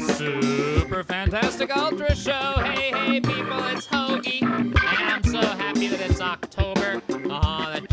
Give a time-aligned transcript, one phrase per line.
[0.00, 2.54] Super Fantastic Ultra Show.
[2.62, 4.42] Hey, hey, people, it's Hoagie.
[4.42, 7.00] And I'm so happy that it's October.
[7.08, 7.86] Uh-huh, the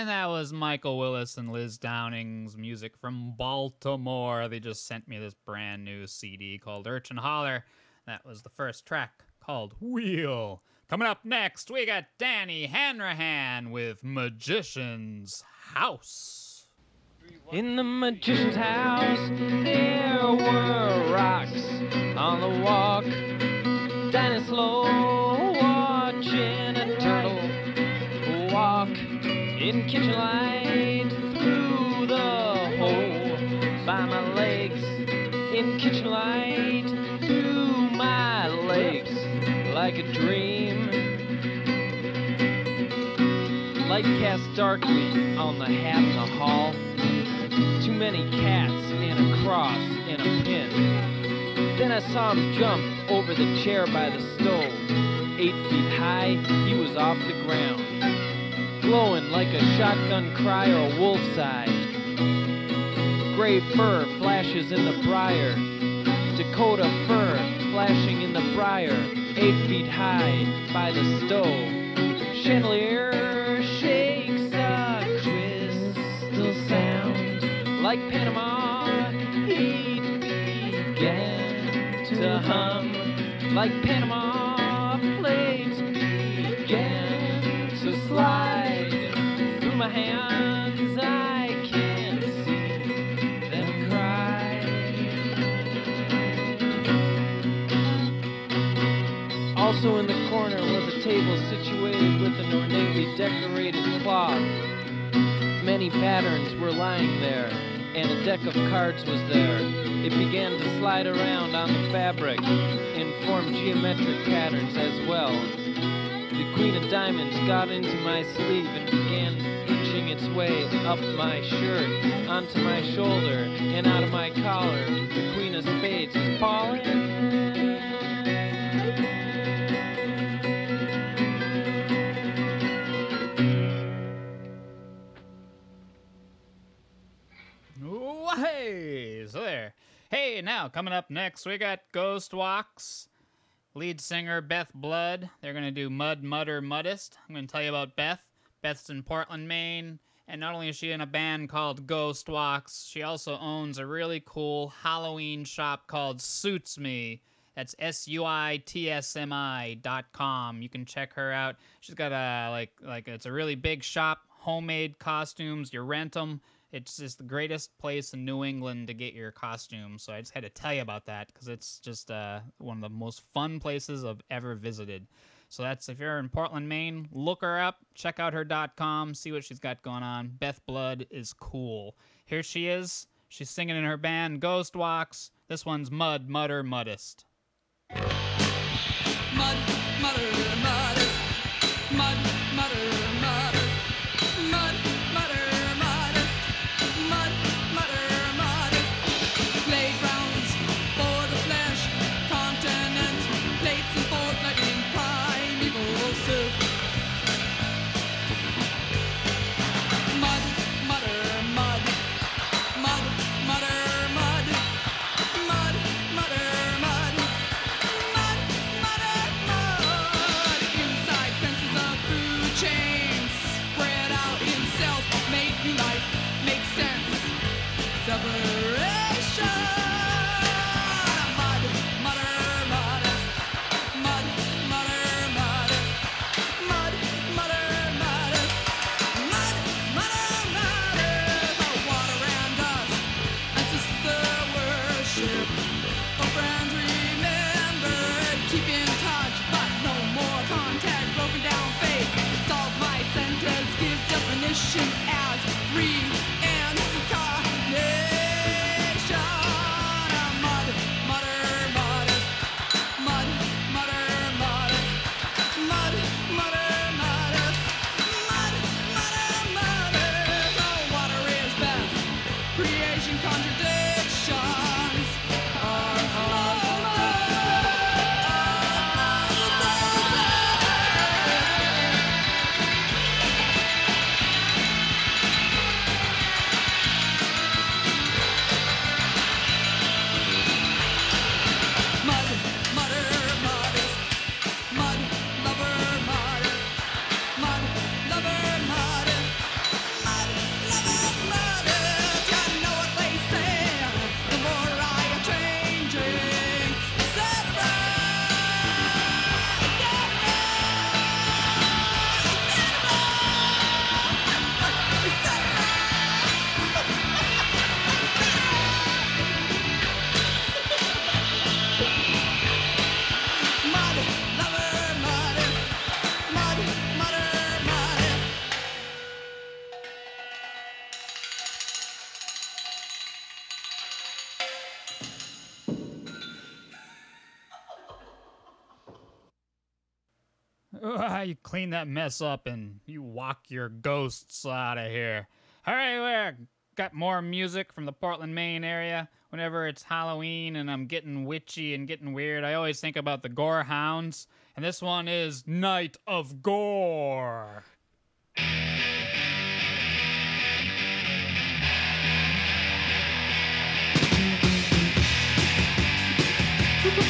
[0.00, 4.48] And that was Michael Willis and Liz Downing's music from Baltimore.
[4.48, 7.66] They just sent me this brand new CD called Lurch and Holler.
[8.06, 10.62] That was the first track called Wheel.
[10.88, 15.44] Coming up next, we got Danny Hanrahan with Magician's
[15.74, 16.64] House.
[17.52, 19.28] In the magician's house,
[19.62, 21.62] there were rocks
[22.16, 23.04] on the walk.
[24.12, 24.86] Dinah slow,
[29.70, 31.08] in kitchen light
[31.38, 34.82] through the hole by my legs.
[35.54, 36.88] In kitchen light
[37.20, 39.12] through my legs
[39.72, 40.90] like a dream.
[43.88, 46.72] Light cast darkly on the hat in the hall.
[47.84, 51.78] Too many cats and a cross and a pin.
[51.78, 54.72] Then I saw him jump over the chair by the stove.
[55.38, 56.34] Eight feet high,
[56.66, 57.89] he was off the ground.
[58.82, 61.66] Glowing like a shotgun cry or a wolf's eye.
[63.36, 65.54] Gray fur flashes in the briar.
[66.36, 67.36] Dakota fur
[67.70, 68.96] flashing in the briar.
[69.36, 71.80] Eight feet high by the stove.
[72.42, 79.10] Chandelier shakes a crystal sound like Panama.
[79.46, 84.98] Heat began to hum like Panama.
[85.20, 88.49] Plates began to slide
[89.90, 90.98] hands.
[90.98, 94.60] I can't see them cry.
[99.56, 104.40] Also in the corner was a table situated with an ornately decorated cloth.
[105.64, 107.50] Many patterns were lying there,
[107.94, 109.58] and a deck of cards was there.
[110.02, 115.30] It began to slide around on the fabric and form geometric patterns as well.
[116.40, 119.36] The Queen of Diamonds got into my sleeve and began
[119.68, 121.86] inching its way up my shirt,
[122.30, 124.86] onto my shoulder, and out of my collar.
[124.86, 126.80] The Queen of Spades is falling.
[138.38, 139.74] Hey, so there.
[140.10, 143.09] Hey, now coming up next, we got Ghost Walks.
[143.74, 145.30] Lead singer Beth Blood.
[145.40, 147.16] They're gonna do Mud Mudder Muddest.
[147.28, 148.20] I'm gonna tell you about Beth.
[148.62, 152.84] Beth's in Portland, Maine, and not only is she in a band called Ghost Walks,
[152.84, 157.22] she also owns a really cool Halloween shop called Suits Me.
[157.54, 160.62] That's S U I T S M I dot com.
[160.62, 161.54] You can check her out.
[161.80, 165.72] She's got a like like it's a really big shop, homemade costumes.
[165.72, 166.40] You rent them.
[166.72, 170.02] It's just the greatest place in New England to get your costumes.
[170.02, 172.82] So I just had to tell you about that because it's just uh, one of
[172.82, 175.06] the most fun places I've ever visited.
[175.48, 178.46] So that's if you're in Portland, Maine, look her up, check out her
[178.76, 180.28] .com, see what she's got going on.
[180.38, 181.96] Beth Blood is cool.
[182.24, 183.08] Here she is.
[183.26, 185.32] She's singing in her band Ghost Walks.
[185.48, 187.24] This one's Mud Mutter Muddest.
[189.34, 189.56] Mud,
[190.00, 190.39] mutter,
[341.24, 345.28] You clean that mess up and you walk your ghosts out of here.
[345.66, 346.46] All right, we
[346.76, 349.08] got more music from the Portland, Maine area.
[349.28, 353.28] Whenever it's Halloween and I'm getting witchy and getting weird, I always think about the
[353.28, 354.26] Gore Hounds.
[354.56, 357.62] And this one is Night of Gore.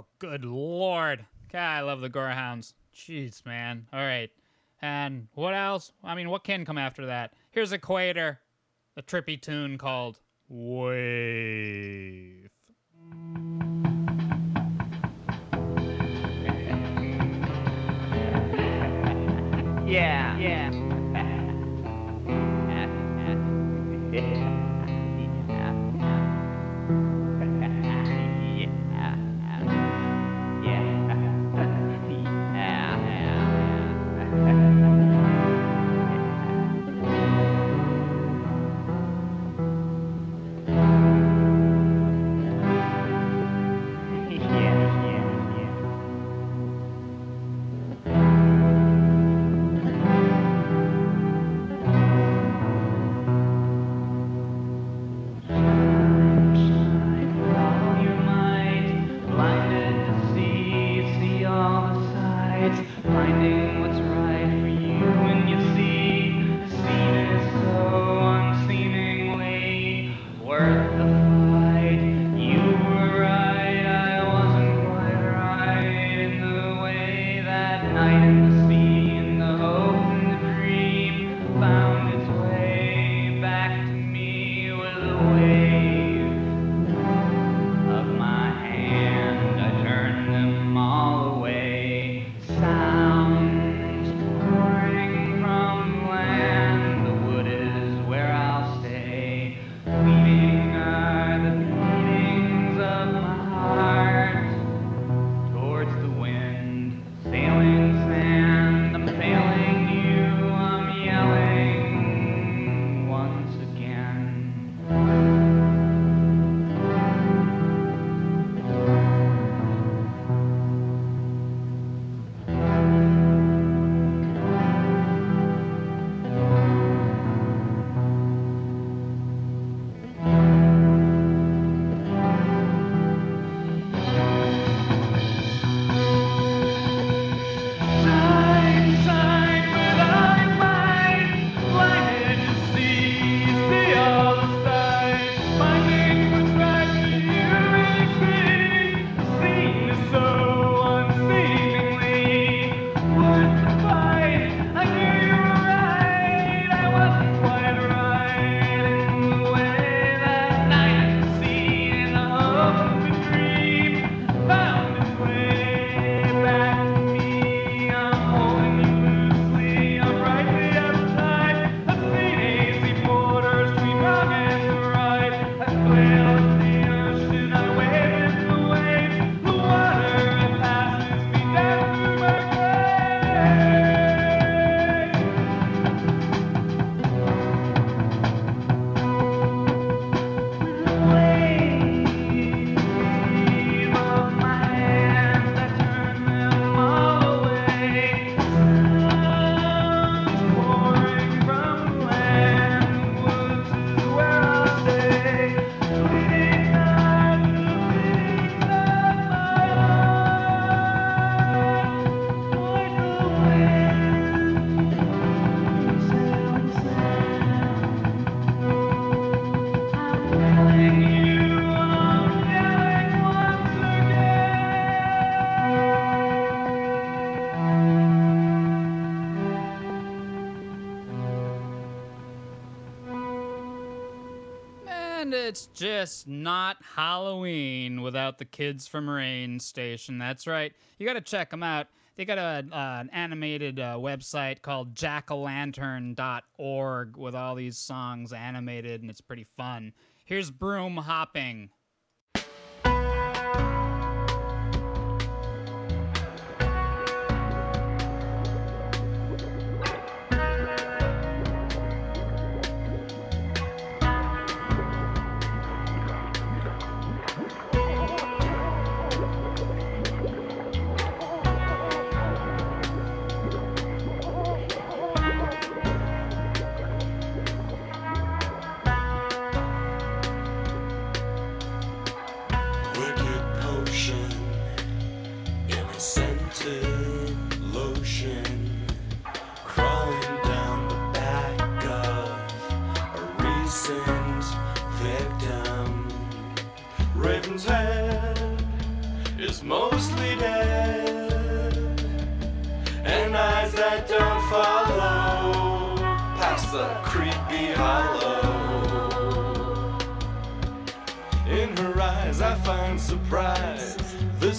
[0.00, 1.26] Oh, good lord.
[1.52, 2.72] God, I love the Gorehounds.
[2.96, 3.86] Jeez, man.
[3.92, 4.30] All right.
[4.80, 5.92] And what else?
[6.02, 7.34] I mean, what can come after that?
[7.50, 8.40] Here's Equator,
[8.96, 12.48] a trippy tune called Wave.
[19.86, 20.38] Yeah.
[20.38, 20.70] Yeah.
[24.32, 24.60] yeah.
[235.50, 240.16] it's just not Halloween without the kids from Rain Station.
[240.16, 240.72] That's right.
[240.96, 241.88] You got to check them out.
[242.14, 249.00] They got a, uh, an animated uh, website called jackalantern.org with all these songs animated,
[249.00, 249.92] and it's pretty fun.
[250.24, 251.70] Here's Broom Hopping.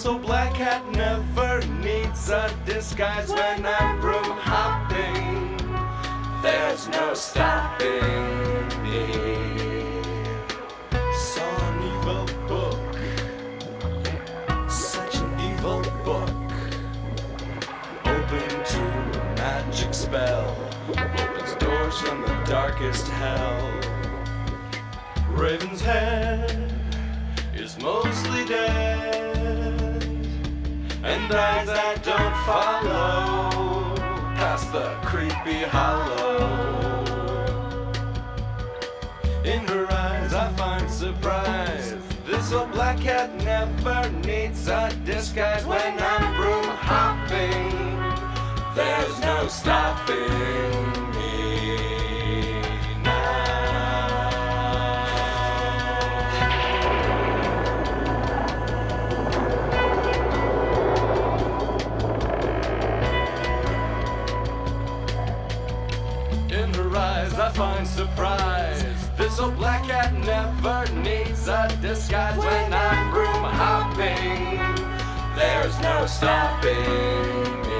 [0.04, 5.56] Old black cat never needs a disguise when I'm room hopping.
[6.42, 9.06] There's no stopping me.
[11.14, 12.96] Saw an evil book,
[14.68, 16.50] such an evil book.
[18.04, 18.82] Open to
[19.20, 20.56] a magic spell,
[20.90, 23.80] opens doors from the darkest hell.
[25.30, 26.72] Raven's head
[27.54, 29.11] is mostly dead,
[31.12, 33.94] and eyes that don't follow
[34.34, 36.38] past the creepy hollow.
[39.44, 41.94] In her eyes, I find surprise.
[42.24, 47.72] This old black cat never needs a disguise when I'm broom hopping.
[48.74, 51.11] There's no stopping
[68.14, 69.10] surprise.
[69.16, 74.58] This old black cat never needs a disguise when I'm broom hopping.
[75.36, 77.71] There's no stopping